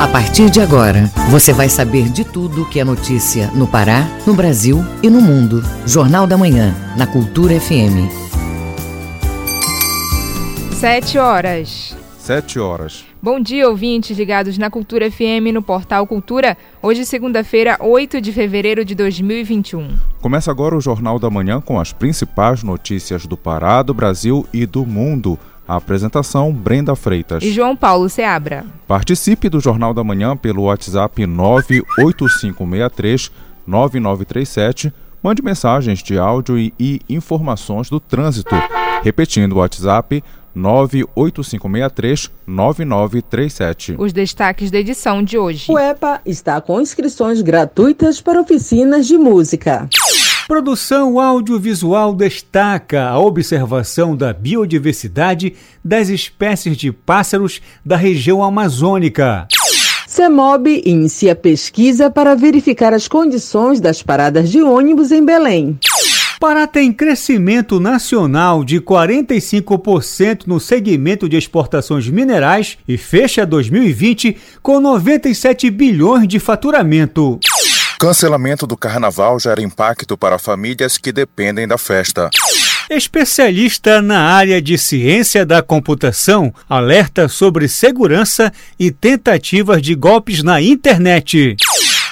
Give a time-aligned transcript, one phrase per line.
[0.00, 4.32] A partir de agora, você vai saber de tudo que é notícia no Pará, no
[4.32, 5.60] Brasil e no mundo.
[5.84, 8.06] Jornal da Manhã, na Cultura FM.
[10.70, 11.96] Sete horas.
[12.16, 13.04] Sete horas.
[13.20, 16.56] Bom dia, ouvintes ligados na Cultura FM no portal Cultura.
[16.80, 19.98] Hoje, segunda-feira, 8 de fevereiro de 2021.
[20.20, 24.64] Começa agora o Jornal da Manhã com as principais notícias do Pará, do Brasil e
[24.64, 25.36] do mundo.
[25.68, 27.44] A apresentação, Brenda Freitas.
[27.44, 28.64] E João Paulo Seabra.
[28.86, 33.30] Participe do Jornal da Manhã pelo WhatsApp 98563
[33.66, 34.90] 9937.
[35.22, 38.54] Mande mensagens de áudio e, e informações do trânsito.
[39.02, 43.96] Repetindo o WhatsApp 98563 9937.
[43.98, 45.70] Os destaques da edição de hoje.
[45.70, 49.86] O EPA está com inscrições gratuitas para oficinas de música.
[50.48, 55.52] Produção audiovisual destaca a observação da biodiversidade
[55.84, 59.46] das espécies de pássaros da região amazônica.
[60.06, 65.78] CEMOB inicia pesquisa para verificar as condições das paradas de ônibus em Belém.
[66.40, 74.80] Pará tem crescimento nacional de 45% no segmento de exportações minerais e fecha 2020 com
[74.80, 77.38] 97 bilhões de faturamento.
[77.98, 82.30] Cancelamento do carnaval gera impacto para famílias que dependem da festa.
[82.88, 90.62] Especialista na área de ciência da computação alerta sobre segurança e tentativas de golpes na
[90.62, 91.56] internet.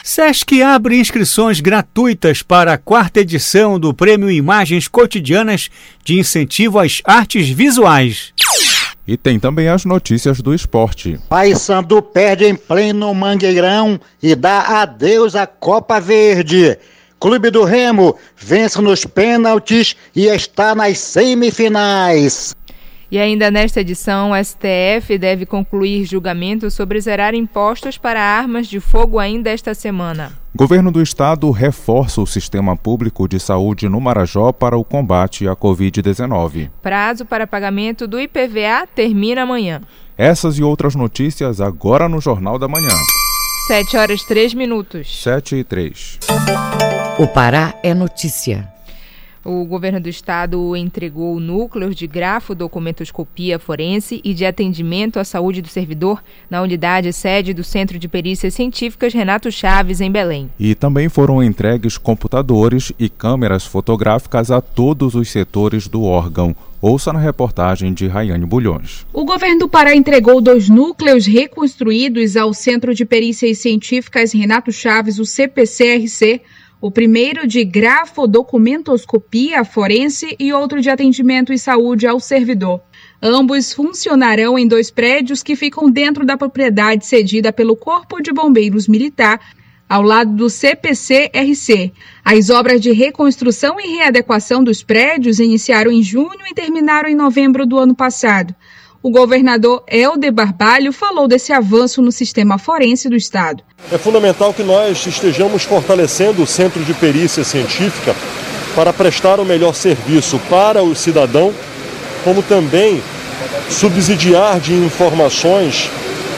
[0.03, 5.71] SESC abre inscrições gratuitas para a quarta edição do Prêmio Imagens Cotidianas
[6.05, 8.33] de Incentivo às Artes Visuais.
[9.07, 11.19] E tem também as notícias do esporte.
[11.29, 16.77] Paysandu perde em pleno Mangueirão e dá adeus à Copa Verde.
[17.21, 22.55] Clube do Remo vence nos pênaltis e está nas semifinais.
[23.11, 28.81] E ainda nesta edição, o STF deve concluir julgamento sobre zerar impostos para armas de
[28.81, 30.33] fogo ainda esta semana.
[30.55, 35.55] Governo do Estado reforça o sistema público de saúde no Marajó para o combate à
[35.55, 36.71] Covid-19.
[36.83, 39.83] Prazo para pagamento do IPVA termina amanhã.
[40.19, 42.95] Essas e outras notícias agora no Jornal da Manhã.
[43.67, 45.23] 7 horas 3 minutos.
[45.23, 46.21] 7 e 3.
[47.19, 48.76] O Pará é notícia.
[49.49, 55.63] O governo do estado entregou núcleos de grafo, documentoscopia forense e de atendimento à saúde
[55.63, 56.21] do servidor
[56.51, 60.51] na unidade sede do Centro de Perícias Científicas Renato Chaves, em Belém.
[60.59, 66.57] E também foram entregues computadores e câmeras fotográficas a todos os setores do órgão.
[66.83, 69.07] Ouça na reportagem de Rayane Bulhões.
[69.13, 75.21] O governo do Pará entregou dois núcleos reconstruídos ao Centro de Perícias Científicas Renato Chaves,
[75.21, 76.43] o CPCRC,
[76.81, 82.81] o primeiro de grafodocumentoscopia forense e outro de atendimento e saúde ao servidor.
[83.21, 88.87] Ambos funcionarão em dois prédios que ficam dentro da propriedade cedida pelo Corpo de Bombeiros
[88.87, 89.41] Militar,
[89.89, 91.93] ao lado do CPC-RC.
[92.25, 97.65] As obras de reconstrução e readequação dos prédios iniciaram em junho e terminaram em novembro
[97.65, 98.55] do ano passado.
[99.07, 103.63] O governador Helder Barbalho falou desse avanço no sistema forense do Estado.
[103.93, 108.17] É fundamental que nós estejamos fortalecendo o Centro de Perícia Científica
[108.75, 111.55] para prestar o melhor serviço para o cidadão,
[112.25, 113.01] como também
[113.71, 115.89] subsidiar de informações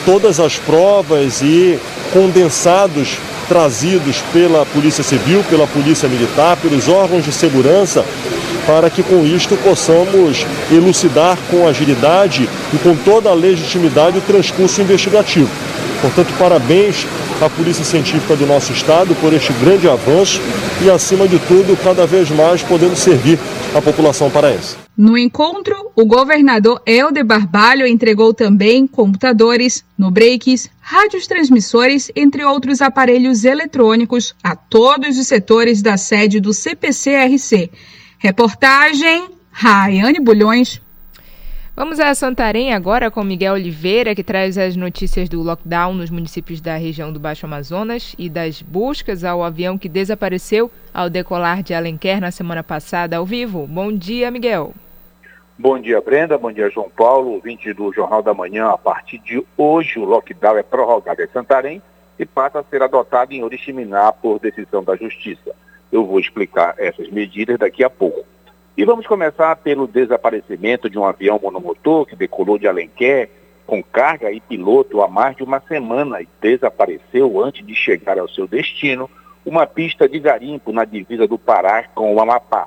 [0.05, 1.78] todas as provas e
[2.12, 3.17] condensados
[3.49, 8.05] trazidos pela Polícia Civil, pela Polícia Militar, pelos órgãos de segurança
[8.69, 14.83] para que com isto possamos elucidar com agilidade e com toda a legitimidade o transcurso
[14.83, 15.49] investigativo.
[16.03, 17.07] Portanto, parabéns
[17.41, 20.43] à Polícia Científica do nosso Estado por este grande avanço
[20.84, 23.39] e, acima de tudo, cada vez mais podendo servir
[23.75, 24.77] a população paraense.
[24.95, 32.83] No encontro, o governador Helder Barbalho entregou também computadores, no breaks, rádios transmissores, entre outros
[32.83, 37.71] aparelhos eletrônicos, a todos os setores da sede do CPCRC
[38.21, 40.83] Reportagem Raiane Bulhões.
[41.77, 46.61] Vamos a Santarém agora com Miguel Oliveira, que traz as notícias do lockdown nos municípios
[46.61, 51.72] da região do Baixo Amazonas e das buscas ao avião que desapareceu ao decolar de
[51.75, 53.69] Alenquer na semana passada ao vivo.
[53.69, 54.75] Bom dia, Miguel.
[55.57, 56.37] Bom dia, Brenda.
[56.37, 58.71] Bom dia, João Paulo, ouvinte do Jornal da Manhã.
[58.71, 61.81] A partir de hoje, o lockdown é prorrogado em Santarém
[62.19, 65.54] e passa a ser adotado em Oriximiná por decisão da Justiça.
[65.91, 68.25] Eu vou explicar essas medidas daqui a pouco.
[68.77, 73.29] E vamos começar pelo desaparecimento de um avião monomotor que decolou de Alenquer
[73.67, 78.29] com carga e piloto há mais de uma semana e desapareceu antes de chegar ao
[78.29, 79.11] seu destino,
[79.45, 82.67] uma pista de garimpo na divisa do Pará com o Amapá.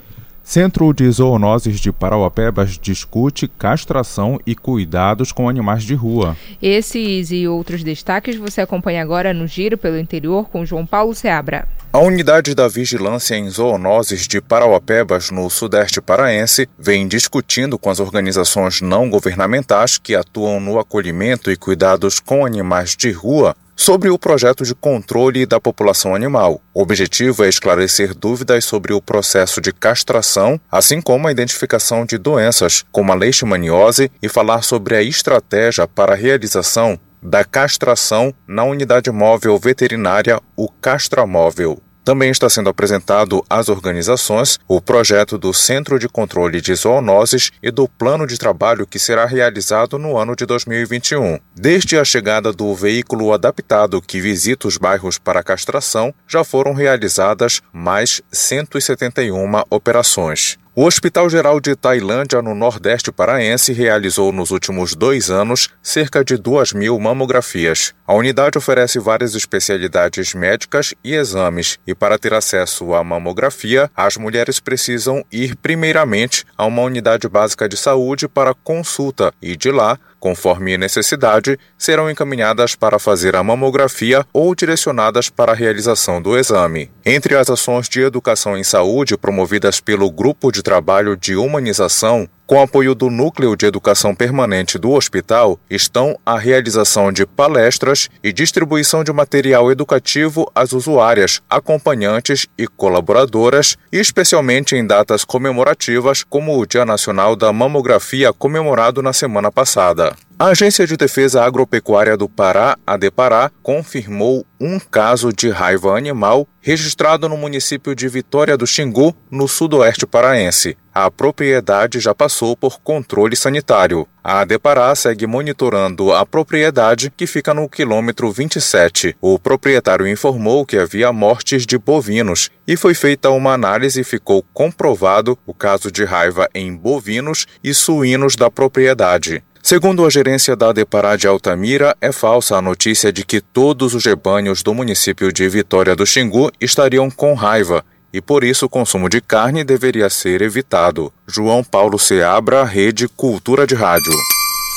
[0.45, 6.37] Centro de Zoonoses de Parauapebas discute castração e cuidados com animais de rua.
[6.61, 11.67] Esses e outros destaques você acompanha agora no Giro pelo Interior com João Paulo Seabra.
[11.91, 17.99] A unidade da vigilância em zoonoses de Parauapebas, no sudeste paraense, vem discutindo com as
[17.99, 24.17] organizações não governamentais que atuam no acolhimento e cuidados com animais de rua sobre o
[24.17, 26.61] projeto de controle da população animal.
[26.73, 32.17] O objetivo é esclarecer dúvidas sobre o processo de castração, assim como a identificação de
[32.17, 38.63] doenças, como a leishmaniose, e falar sobre a estratégia para a realização da castração na
[38.63, 41.81] unidade móvel veterinária, o Castramóvel.
[42.05, 47.71] Também está sendo apresentado às organizações o projeto do Centro de Controle de Zoonoses e
[47.71, 51.39] do plano de trabalho que será realizado no ano de 2021.
[51.55, 57.59] Desde a chegada do veículo adaptado que visita os bairros para castração, já foram realizadas
[57.73, 60.59] mais 171 operações.
[60.77, 66.35] O Hospital Geral de Tailândia, no Nordeste Paraense, realizou nos últimos dois anos cerca de
[66.35, 67.93] 2 mil mamografias.
[68.05, 74.17] A unidade oferece várias especialidades médicas e exames, e para ter acesso à mamografia, as
[74.17, 79.97] mulheres precisam ir primeiramente a uma unidade básica de saúde para consulta e de lá
[80.25, 86.89] conforme necessidade, serão encaminhadas para fazer a mamografia ou direcionadas para a realização do exame.
[87.05, 92.61] Entre as ações de educação em saúde promovidas pelo Grupo de Trabalho de Humanização, com
[92.61, 99.03] apoio do Núcleo de Educação Permanente do hospital, estão a realização de palestras e distribuição
[99.03, 106.85] de material educativo às usuárias, acompanhantes e colaboradoras, especialmente em datas comemorativas, como o Dia
[106.85, 110.15] Nacional da Mamografia comemorado na semana passada.
[110.37, 116.45] A Agência de Defesa Agropecuária do Pará, a Depará, confirmou um caso de raiva animal
[116.59, 120.77] registrado no município de Vitória do Xingu, no sudoeste paraense.
[120.93, 124.05] A propriedade já passou por controle sanitário.
[124.21, 129.15] A Depará segue monitorando a propriedade que fica no quilômetro 27.
[129.21, 134.43] O proprietário informou que havia mortes de bovinos e foi feita uma análise e ficou
[134.53, 139.41] comprovado o caso de raiva em bovinos e suínos da propriedade.
[139.65, 144.05] Segundo a gerência da Depará de Altamira, é falsa a notícia de que todos os
[144.05, 149.09] rebanhos do município de Vitória do Xingu estariam com raiva e por isso o consumo
[149.09, 151.11] de carne deveria ser evitado.
[151.25, 154.13] João Paulo Seabra, Rede Cultura de Rádio.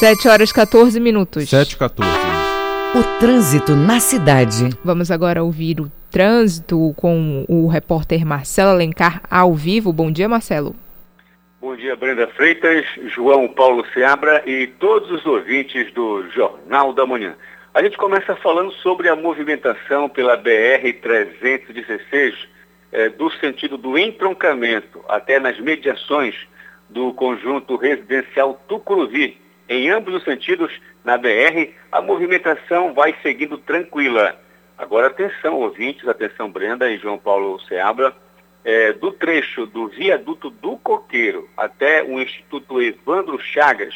[0.01, 1.51] 7 horas 14 minutos.
[1.51, 2.11] 7 14.
[2.95, 4.71] O trânsito na cidade.
[4.83, 9.93] Vamos agora ouvir o trânsito com o repórter Marcelo Alencar ao vivo.
[9.93, 10.75] Bom dia, Marcelo.
[11.61, 17.35] Bom dia, Brenda Freitas, João Paulo Seabra e todos os ouvintes do Jornal da Manhã.
[17.75, 22.47] A gente começa falando sobre a movimentação pela BR-316,
[22.93, 26.37] eh, do sentido do entroncamento até nas mediações
[26.89, 29.37] do conjunto residencial Tucuruvi.
[29.69, 30.73] Em ambos os sentidos,
[31.05, 34.41] na BR, a movimentação vai seguindo tranquila.
[34.79, 38.15] Agora, atenção, ouvintes, atenção, Brenda e João Paulo Seabra
[38.69, 43.95] é, do trecho do viaduto do Coqueiro até o Instituto Evandro Chagas,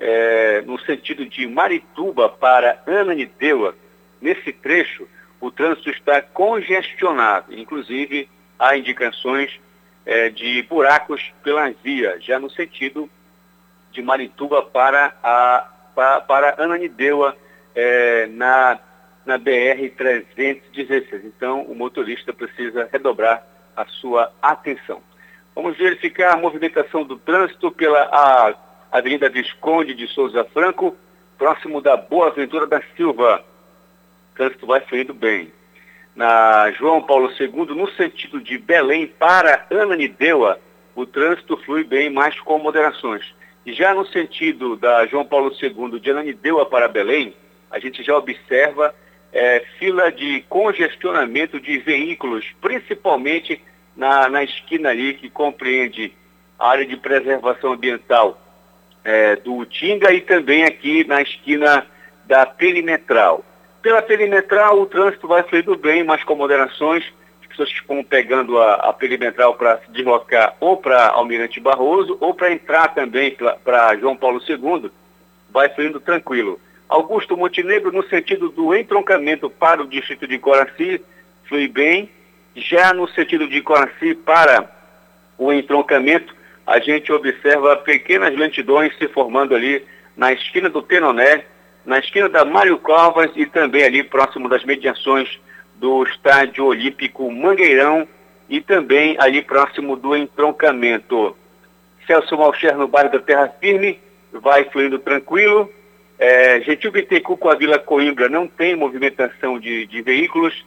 [0.00, 3.72] é, no sentido de Marituba para Ananindeua,
[4.20, 5.06] nesse trecho
[5.40, 9.60] o trânsito está congestionado, inclusive há indicações
[10.04, 13.08] é, de buracos pela via, já no sentido
[13.92, 17.36] de Marituba para a para, para Ananindeua,
[17.74, 18.78] é, na,
[19.24, 21.24] na BR-316.
[21.24, 23.44] Então, o motorista precisa redobrar
[23.80, 25.00] a sua atenção.
[25.54, 28.54] Vamos verificar a movimentação do trânsito pela
[28.90, 30.96] Avenida Visconde de Souza Franco,
[31.38, 33.44] próximo da Boa Ventura da Silva.
[34.32, 35.52] O trânsito vai fluindo bem.
[36.14, 40.60] Na João Paulo II, no sentido de Belém para Ananindeua,
[40.94, 43.34] o trânsito flui bem, mas com moderações.
[43.64, 47.34] E já no sentido da João Paulo II de Ananindeua para Belém,
[47.70, 48.94] a gente já observa
[49.32, 53.62] é, fila de congestionamento de veículos, principalmente
[54.00, 56.10] na, na esquina ali que compreende
[56.58, 58.40] a área de preservação ambiental
[59.04, 61.86] é, do Utinga e também aqui na esquina
[62.24, 63.44] da perimetral.
[63.82, 67.04] Pela perimetral, o trânsito vai fluindo bem, mas com moderações.
[67.42, 72.16] As pessoas que estão pegando a, a perimetral para se deslocar ou para Almirante Barroso
[72.20, 74.90] ou para entrar também para João Paulo II,
[75.52, 76.58] vai fluindo tranquilo.
[76.88, 81.02] Augusto Montenegro, no sentido do entroncamento para o distrito de Coraci,
[81.44, 82.08] flui bem.
[82.54, 84.68] Já no sentido de Coraci para
[85.38, 86.34] o entroncamento,
[86.66, 89.84] a gente observa pequenas lentidões se formando ali
[90.16, 91.44] na esquina do Tenoné,
[91.84, 95.40] na esquina da Mário Covas e também ali próximo das mediações
[95.76, 98.06] do Estádio Olímpico Mangueirão
[98.48, 101.36] e também ali próximo do entroncamento.
[102.06, 103.98] Celso Malcher no bairro da Terra Firme,
[104.32, 105.72] vai fluindo tranquilo.
[106.18, 110.64] É, Gentil Bittencourt com a Vila Coimbra não tem movimentação de, de veículos.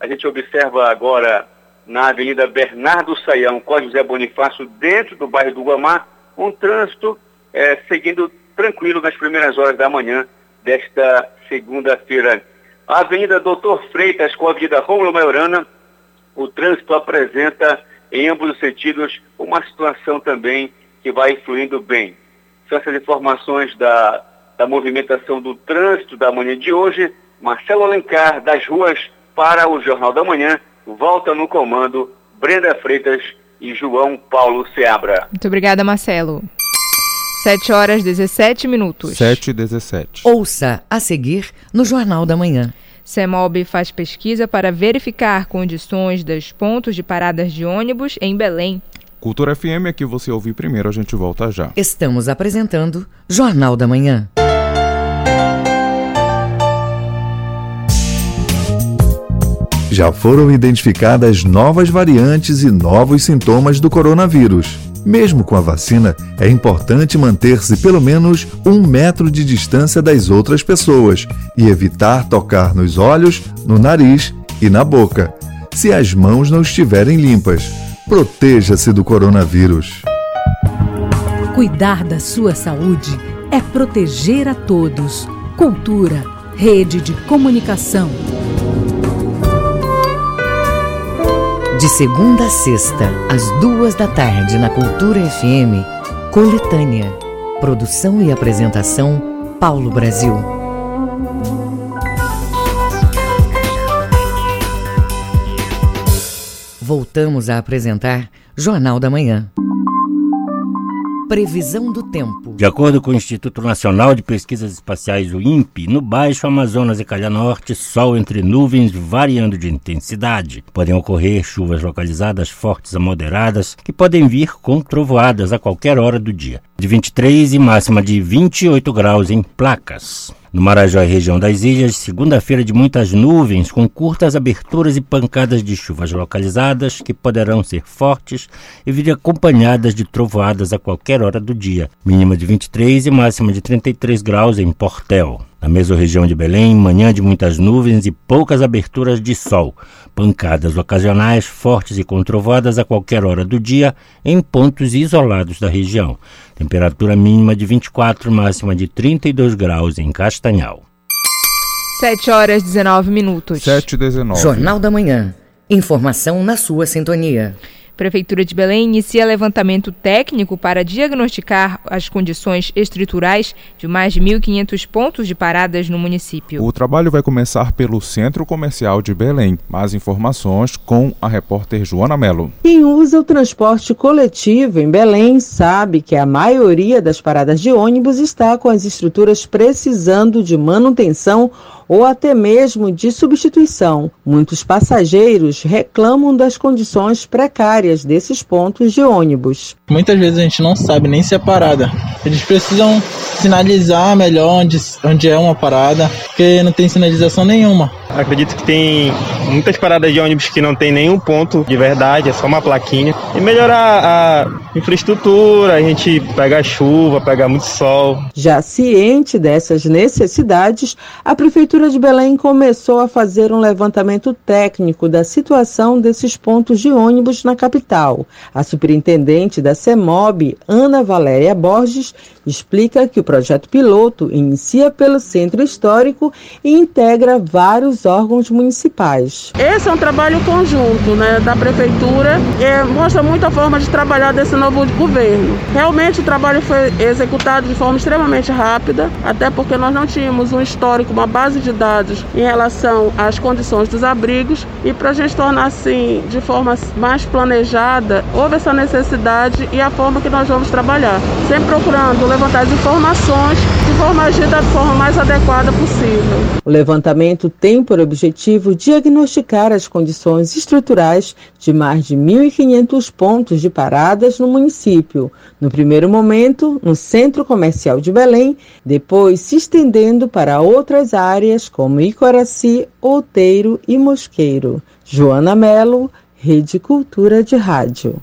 [0.00, 1.46] A gente observa agora
[1.86, 7.18] na Avenida Bernardo Saião, com José Bonifácio, dentro do bairro do Guamá, um trânsito
[7.52, 10.26] é, seguindo tranquilo nas primeiras horas da manhã
[10.62, 12.44] desta segunda-feira.
[12.86, 15.66] A Avenida Doutor Freitas com a Avenida Rômulo Maiorana,
[16.36, 22.16] o trânsito apresenta em ambos os sentidos uma situação também que vai fluindo bem.
[22.68, 24.24] São essas informações da,
[24.56, 27.12] da movimentação do trânsito da manhã de hoje.
[27.40, 33.22] Marcelo Alencar, das ruas para o Jornal da Manhã, volta no comando Brenda Freitas
[33.60, 35.28] e João Paulo Seabra.
[35.30, 36.42] Muito obrigada, Marcelo.
[37.44, 39.16] 7 horas 17 minutos.
[39.16, 40.22] 7 e 17.
[40.24, 42.74] Ouça a seguir no Jornal da Manhã.
[43.04, 48.82] CEMOB faz pesquisa para verificar condições dos pontos de paradas de ônibus em Belém.
[49.20, 51.70] Cultura FM é que você ouviu primeiro, a gente volta já.
[51.76, 54.28] Estamos apresentando Jornal da Manhã.
[59.90, 64.78] Já foram identificadas novas variantes e novos sintomas do coronavírus.
[65.04, 70.62] Mesmo com a vacina, é importante manter-se pelo menos um metro de distância das outras
[70.62, 75.32] pessoas e evitar tocar nos olhos, no nariz e na boca,
[75.72, 77.70] se as mãos não estiverem limpas.
[78.06, 80.02] Proteja-se do coronavírus.
[81.54, 83.18] Cuidar da sua saúde
[83.50, 85.26] é proteger a todos.
[85.56, 86.22] Cultura,
[86.56, 88.10] rede de comunicação.
[91.78, 95.86] De segunda a sexta, às duas da tarde, na Cultura FM,
[96.32, 97.08] Coletânea.
[97.60, 100.34] Produção e apresentação, Paulo Brasil.
[106.82, 109.48] Voltamos a apresentar Jornal da Manhã.
[111.28, 112.54] Previsão do tempo.
[112.56, 117.04] De acordo com o Instituto Nacional de Pesquisas Espaciais, o INPE, no Baixo Amazonas e
[117.04, 120.64] Calha Norte, sol entre nuvens variando de intensidade.
[120.72, 126.18] Podem ocorrer chuvas localizadas fortes a moderadas, que podem vir com trovoadas a qualquer hora
[126.18, 126.62] do dia.
[126.78, 130.32] De 23 e máxima de 28 graus em placas.
[130.50, 135.62] No Marajó e região das ilhas, segunda-feira de muitas nuvens, com curtas aberturas e pancadas
[135.62, 138.48] de chuvas localizadas, que poderão ser fortes
[138.86, 141.90] e vir acompanhadas de trovoadas a qualquer hora do dia.
[142.04, 145.47] Mínima de 23 e máxima de 33 graus em Portel.
[145.60, 149.74] Na mesorregião de Belém, manhã de muitas nuvens e poucas aberturas de sol.
[150.14, 153.94] Pancadas ocasionais, fortes e controvadas a qualquer hora do dia
[154.24, 156.16] em pontos isolados da região.
[156.54, 160.84] Temperatura mínima de 24, máxima de 32 graus em Castanhal.
[161.98, 163.64] 7 horas 19 minutos.
[163.64, 164.40] 7 e 19.
[164.40, 165.34] Jornal da Manhã.
[165.68, 167.56] Informação na sua sintonia.
[167.98, 174.86] Prefeitura de Belém inicia levantamento técnico para diagnosticar as condições estruturais de mais de 1.500
[174.86, 176.62] pontos de paradas no município.
[176.62, 179.58] O trabalho vai começar pelo Centro Comercial de Belém.
[179.68, 182.52] Mais informações com a repórter Joana Melo.
[182.62, 188.20] Quem usa o transporte coletivo em Belém sabe que a maioria das paradas de ônibus
[188.20, 191.50] está com as estruturas precisando de manutenção
[191.88, 194.10] ou até mesmo de substituição.
[194.24, 199.74] Muitos passageiros reclamam das condições precárias áreas desses pontos de ônibus.
[199.88, 201.90] Muitas vezes a gente não sabe nem se é parada.
[202.24, 203.02] Eles precisam
[203.40, 207.90] sinalizar melhor onde, onde é uma parada, porque não tem sinalização nenhuma.
[208.10, 209.12] Acredito que tem
[209.50, 213.14] muitas paradas de ônibus que não tem nenhum ponto de verdade, é só uma plaquinha.
[213.34, 218.18] E melhorar a infraestrutura, a gente pega chuva, pega muito sol.
[218.34, 225.24] Já ciente dessas necessidades, a Prefeitura de Belém começou a fazer um levantamento técnico da
[225.24, 227.77] situação desses pontos de ônibus na capital.
[228.54, 232.14] A superintendente da CEMOB, Ana Valéria Borges,
[232.46, 236.32] explica que o projeto piloto inicia pelo centro histórico
[236.64, 239.52] e integra vários órgãos municipais.
[239.58, 244.56] Esse é um trabalho conjunto né, da prefeitura e mostra muita forma de trabalhar desse
[244.56, 245.58] novo governo.
[245.72, 250.60] Realmente o trabalho foi executado de forma extremamente rápida, até porque nós não tínhamos um
[250.60, 255.36] histórico, uma base de dados em relação às condições dos abrigos e para a gente
[255.36, 257.67] tornar assim de forma mais planejada,
[258.34, 263.58] houve essa necessidade e a forma que nós vamos trabalhar, sempre procurando levantar as informações
[263.58, 266.38] de forma agir da forma mais adequada possível.
[266.64, 273.68] O levantamento tem por objetivo diagnosticar as condições estruturais de mais de 1.500 pontos de
[273.68, 275.30] paradas no município.
[275.60, 282.00] No primeiro momento, no Centro Comercial de Belém, depois se estendendo para outras áreas como
[282.00, 284.82] Icoraci, Outeiro e Mosqueiro.
[285.04, 288.20] Joana Melo, Rede Cultura de Rádio.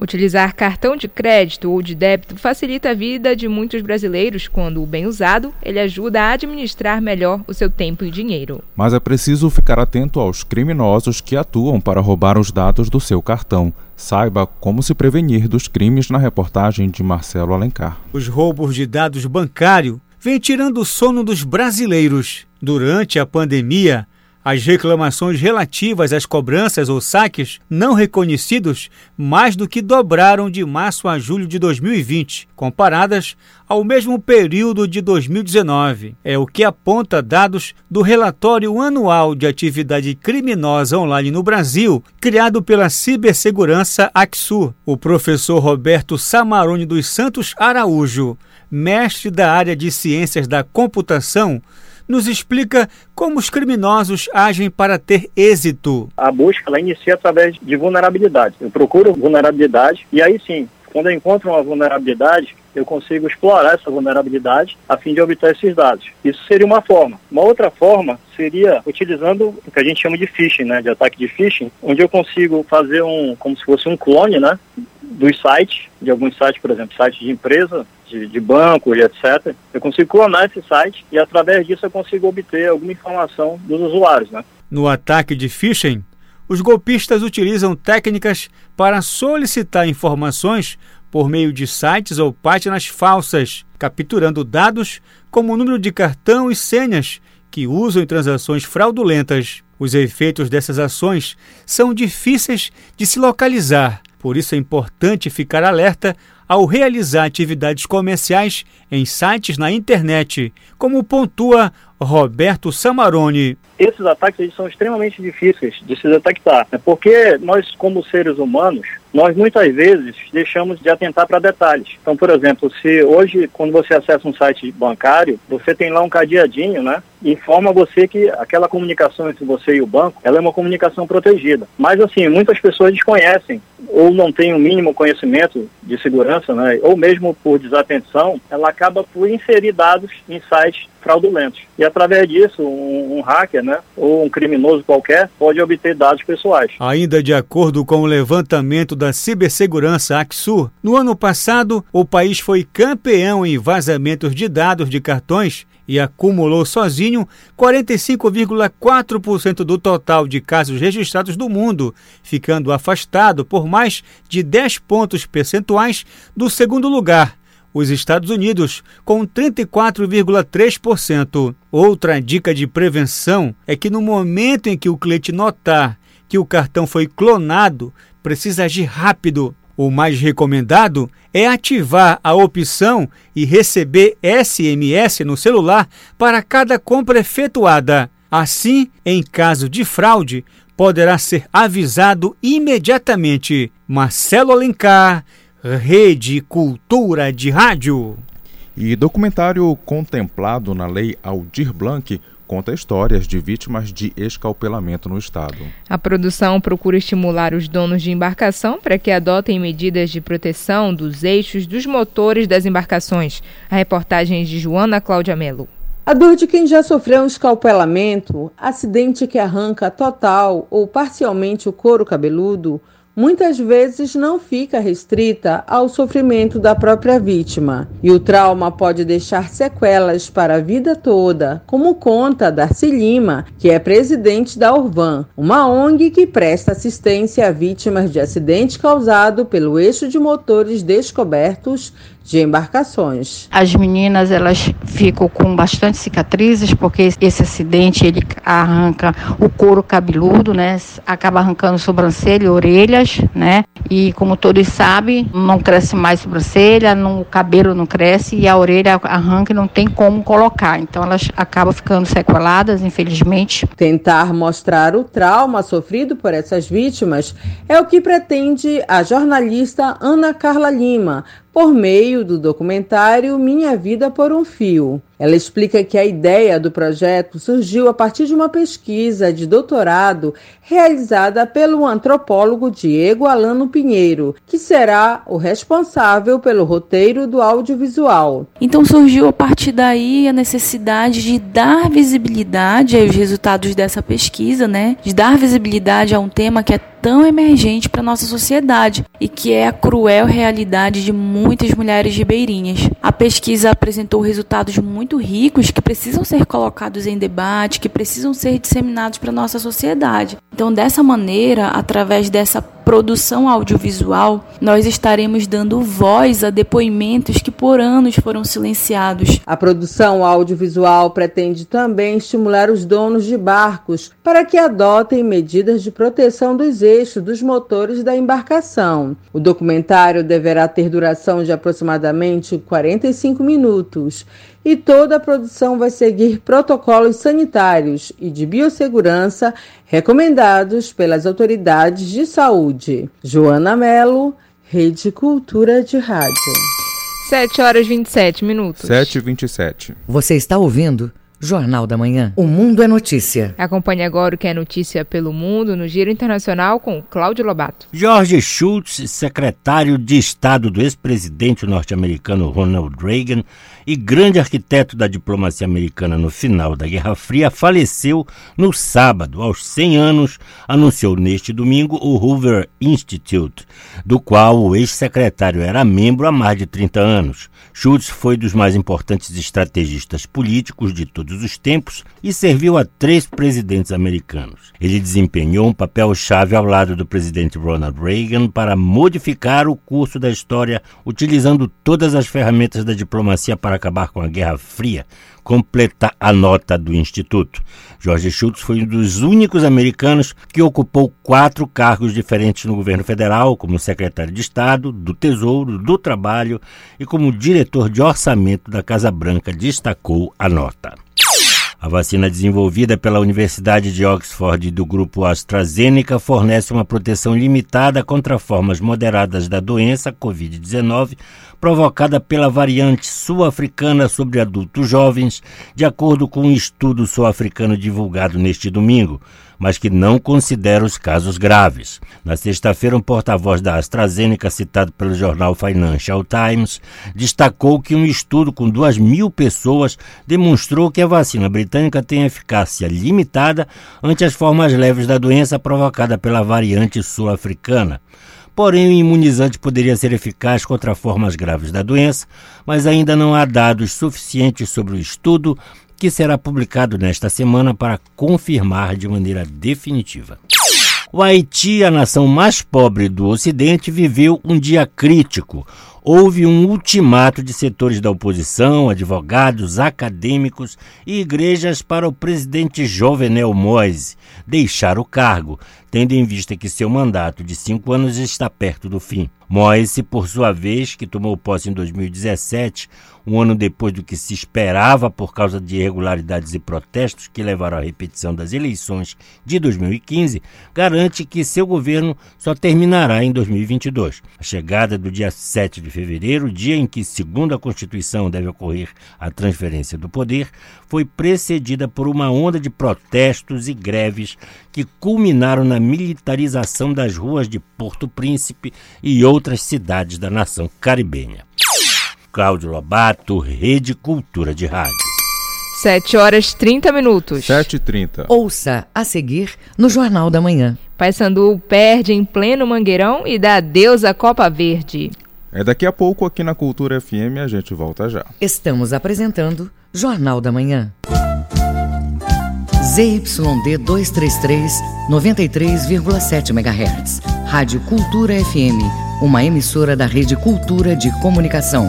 [0.00, 5.04] Utilizar cartão de crédito ou de débito facilita a vida de muitos brasileiros quando, bem
[5.04, 8.62] usado, ele ajuda a administrar melhor o seu tempo e dinheiro.
[8.76, 13.20] Mas é preciso ficar atento aos criminosos que atuam para roubar os dados do seu
[13.20, 13.72] cartão.
[13.96, 17.98] Saiba como se prevenir dos crimes na reportagem de Marcelo Alencar.
[18.12, 22.46] Os roubos de dados bancários vêm tirando o sono dos brasileiros.
[22.62, 24.06] Durante a pandemia,
[24.48, 31.08] as reclamações relativas às cobranças ou saques não reconhecidos mais do que dobraram de março
[31.08, 33.36] a julho de 2020, comparadas
[33.68, 36.14] ao mesmo período de 2019.
[36.22, 42.62] É o que aponta dados do relatório anual de atividade criminosa online no Brasil, criado
[42.62, 44.72] pela cibersegurança Axur.
[44.86, 48.38] O professor Roberto Samarone dos Santos Araújo,
[48.70, 51.60] mestre da área de ciências da computação,
[52.08, 56.08] nos explica como os criminosos agem para ter êxito.
[56.16, 58.54] A busca ela inicia através de vulnerabilidade.
[58.60, 63.90] Eu procuro vulnerabilidade e aí sim, quando eu encontro uma vulnerabilidade, eu consigo explorar essa
[63.90, 66.06] vulnerabilidade a fim de obter esses dados.
[66.24, 67.18] Isso seria uma forma.
[67.30, 71.18] Uma outra forma seria utilizando o que a gente chama de phishing, né, de ataque
[71.18, 74.58] de phishing, onde eu consigo fazer um, como se fosse um clone, né,
[75.02, 79.54] dos sites, de alguns sites, por exemplo, sites de empresa, de, de banco e etc.
[79.72, 84.30] Eu consigo clonar esse site e através disso eu consigo obter alguma informação dos usuários,
[84.30, 84.44] né.
[84.70, 86.04] No ataque de phishing,
[86.48, 90.78] os golpistas utilizam técnicas para solicitar informações
[91.10, 96.56] por meio de sites ou páginas falsas, capturando dados como o número de cartão e
[96.56, 99.62] senhas que usam em transações fraudulentas.
[99.78, 106.16] Os efeitos dessas ações são difíceis de se localizar, por isso é importante ficar alerta
[106.48, 113.56] ao realizar atividades comerciais em sites na internet, como pontua Roberto Samarone.
[113.78, 116.80] Esses ataques eles são extremamente difíceis de se detectar, né?
[116.82, 121.88] porque nós, como seres humanos, nós muitas vezes deixamos de atentar para detalhes.
[122.00, 126.08] Então, por exemplo, se hoje, quando você acessa um site bancário, você tem lá um
[126.08, 127.02] cadeadinho, né?
[127.22, 131.66] Informa você que aquela comunicação entre você e o banco, ela é uma comunicação protegida.
[131.78, 136.78] Mas, assim, muitas pessoas desconhecem ou não têm o um mínimo conhecimento de segurança, né?
[136.82, 141.60] Ou mesmo por desatenção, ela acaba por inserir dados em sites fraudulentos.
[141.78, 146.72] E através disso, um, um, hacker, né, ou um criminoso qualquer, pode obter dados pessoais.
[146.80, 152.64] Ainda de acordo com o levantamento da cibersegurança Axur, no ano passado, o país foi
[152.64, 160.80] campeão em vazamentos de dados de cartões e acumulou sozinho 45,4% do total de casos
[160.80, 166.04] registrados do mundo, ficando afastado por mais de 10 pontos percentuais
[166.36, 167.36] do segundo lugar
[167.76, 171.54] os Estados Unidos, com 34,3%.
[171.70, 176.46] Outra dica de prevenção é que no momento em que o cliente notar que o
[176.46, 179.54] cartão foi clonado, precisa agir rápido.
[179.76, 185.86] O mais recomendado é ativar a opção e receber SMS no celular
[186.16, 188.10] para cada compra efetuada.
[188.30, 193.70] Assim, em caso de fraude, poderá ser avisado imediatamente.
[193.86, 195.26] Marcelo Alencar
[195.74, 198.16] Rede Cultura de Rádio.
[198.76, 205.56] E documentário contemplado na Lei Aldir Blanc conta histórias de vítimas de escalpelamento no estado.
[205.88, 211.24] A produção procura estimular os donos de embarcação para que adotem medidas de proteção dos
[211.24, 213.42] eixos dos motores das embarcações.
[213.68, 215.68] A reportagem de Joana Cláudia Melo.
[216.04, 221.72] A dor de quem já sofreu um escalpelamento, acidente que arranca total ou parcialmente o
[221.72, 222.80] couro cabeludo,
[223.16, 227.88] muitas vezes não fica restrita ao sofrimento da própria vítima.
[228.02, 233.70] E o trauma pode deixar sequelas para a vida toda, como conta Darcy Lima, que
[233.70, 239.80] é presidente da Orvan, uma ONG que presta assistência a vítimas de acidente causado pelo
[239.80, 241.94] eixo de motores descobertos
[242.26, 243.46] de embarcações.
[243.52, 250.52] As meninas elas ficam com bastante cicatrizes porque esse acidente ele arranca o couro cabeludo,
[250.52, 250.76] né?
[251.06, 253.64] Acaba arrancando sobrancelha e orelhas, né?
[253.88, 258.56] E como todos sabem, não cresce mais sobrancelha, não, o cabelo não cresce e a
[258.56, 260.80] orelha arranca e não tem como colocar.
[260.80, 263.66] Então elas acabam ficando sequeladas, infelizmente.
[263.76, 267.36] Tentar mostrar o trauma sofrido por essas vítimas
[267.68, 271.24] é o que pretende a jornalista Ana Carla Lima,
[271.56, 275.00] por meio do documentário Minha Vida por um Fio.
[275.18, 280.34] Ela explica que a ideia do projeto surgiu a partir de uma pesquisa de doutorado
[280.60, 288.46] realizada pelo antropólogo Diego Alano Pinheiro, que será o responsável pelo roteiro do audiovisual.
[288.60, 294.96] Então surgiu a partir daí a necessidade de dar visibilidade aos resultados dessa pesquisa, né?
[295.02, 299.52] De dar visibilidade a um tema que é tão emergente para nossa sociedade e que
[299.52, 302.90] é a cruel realidade de muitas mulheres ribeirinhas.
[303.00, 308.58] A pesquisa apresentou resultados muito ricos que precisam ser colocados em debate, que precisam ser
[308.58, 310.38] disseminados para nossa sociedade.
[310.52, 317.80] Então, dessa maneira, através dessa produção audiovisual, nós estaremos dando voz a depoimentos que por
[317.80, 319.40] anos foram silenciados.
[319.44, 325.90] A produção audiovisual pretende também estimular os donos de barcos para que adotem medidas de
[325.90, 329.16] proteção dos eixos dos motores da embarcação.
[329.32, 334.24] O documentário deverá ter duração de aproximadamente 45 minutos
[334.66, 342.26] e toda a produção vai seguir protocolos sanitários e de biossegurança recomendados pelas autoridades de
[342.26, 342.75] saúde.
[343.22, 344.34] Joana Melo,
[344.68, 346.34] Rede Cultura de Rádio.
[347.28, 348.86] 7 horas e 27 minutos.
[348.86, 349.96] 7 e 27.
[350.06, 351.10] Você está ouvindo
[351.40, 352.32] Jornal da Manhã.
[352.36, 353.54] O Mundo é Notícia.
[353.58, 357.86] Acompanhe agora o que é notícia pelo mundo no Giro Internacional com Cláudio Lobato.
[357.92, 363.44] George Shultz, secretário de Estado do ex-presidente norte-americano Ronald Reagan
[363.86, 369.64] e grande arquiteto da diplomacia americana no final da Guerra Fria, faleceu no sábado, aos
[369.64, 373.64] 100 anos, anunciou neste domingo o Hoover Institute,
[374.04, 377.48] do qual o ex-secretário era membro há mais de 30 anos.
[377.72, 383.26] Schultz foi dos mais importantes estrategistas políticos de todos os tempos e serviu a três
[383.26, 384.72] presidentes americanos.
[384.80, 390.30] Ele desempenhou um papel-chave ao lado do presidente Ronald Reagan para modificar o curso da
[390.30, 395.06] história, utilizando todas as ferramentas da diplomacia para acabar com a Guerra Fria,
[395.44, 397.62] completa a nota do Instituto.
[398.00, 403.56] George Shultz foi um dos únicos americanos que ocupou quatro cargos diferentes no governo federal,
[403.56, 406.60] como secretário de Estado, do Tesouro, do Trabalho
[406.98, 410.94] e como diretor de orçamento da Casa Branca, destacou a nota.
[411.78, 418.02] A vacina desenvolvida pela Universidade de Oxford e do grupo AstraZeneca fornece uma proteção limitada
[418.02, 421.16] contra formas moderadas da doença Covid-19
[421.60, 425.42] provocada pela variante sul-africana sobre adultos jovens,
[425.74, 429.20] de acordo com um estudo sul-africano divulgado neste domingo,
[429.58, 432.00] mas que não considera os casos graves.
[432.24, 436.80] Na sexta-feira, um porta-voz da AstraZeneca, citado pelo jornal Financial Times,
[437.14, 442.86] destacou que um estudo com duas mil pessoas demonstrou que a vacina britânica tem eficácia
[442.86, 443.66] limitada
[444.02, 448.00] ante as formas leves da doença provocada pela variante sul-africana.
[448.56, 452.26] Porém, o imunizante poderia ser eficaz contra formas graves da doença,
[452.64, 455.58] mas ainda não há dados suficientes sobre o estudo
[455.98, 460.38] que será publicado nesta semana para confirmar de maneira definitiva.
[461.12, 465.66] O Haiti, a nação mais pobre do Ocidente, viveu um dia crítico.
[466.08, 473.52] Houve um ultimato de setores da oposição, advogados, acadêmicos e igrejas para o presidente Jovenel
[473.52, 474.14] Moise
[474.46, 475.58] deixar o cargo,
[475.90, 479.28] tendo em vista que seu mandato de cinco anos está perto do fim.
[479.48, 482.88] Moise, por sua vez, que tomou posse em 2017,
[483.26, 487.78] um ano depois do que se esperava por causa de irregularidades e protestos que levaram
[487.78, 490.40] à repetição das eleições de 2015,
[490.72, 494.22] garante que seu governo só terminará em 2022.
[494.38, 498.90] A chegada do dia 7 de fevereiro, dia em que, segundo a Constituição, deve ocorrer
[499.18, 500.48] a transferência do poder,
[500.86, 504.36] foi precedida por uma onda de protestos e greves
[504.70, 511.44] que culminaram na militarização das ruas de Porto Príncipe e outras cidades da nação caribenha.
[512.36, 514.92] Cláudio Lobato, Rede Cultura de Rádio.
[515.80, 517.38] 7 horas 30 minutos.
[517.46, 518.26] 7h30.
[518.28, 520.76] Ouça a seguir no Jornal da Manhã.
[520.98, 525.10] Paysandu perde em pleno Mangueirão e dá adeus à Copa Verde.
[525.50, 528.26] É daqui a pouco aqui na Cultura FM a gente volta já.
[528.38, 530.92] Estamos apresentando Jornal da Manhã.
[532.84, 534.72] ZYD 233,
[535.10, 537.22] 93,7 MHz.
[537.46, 541.88] Rádio Cultura FM, uma emissora da Rede Cultura de Comunicação.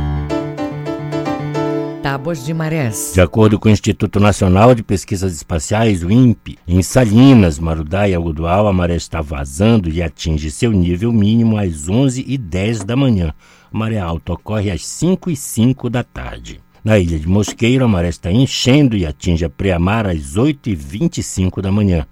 [2.01, 3.11] Tábuas de marés.
[3.13, 8.15] De acordo com o Instituto Nacional de Pesquisas Espaciais, o INPE, em Salinas, Marudá e
[8.15, 13.31] Algodual, a maré está vazando e atinge seu nível mínimo às 11h10 da manhã.
[13.71, 16.59] A maré alta ocorre às 5 h 05 da tarde.
[16.83, 21.71] Na ilha de Mosqueiro, a maré está enchendo e atinge a preamar às 8h25 da
[21.71, 22.07] manhã.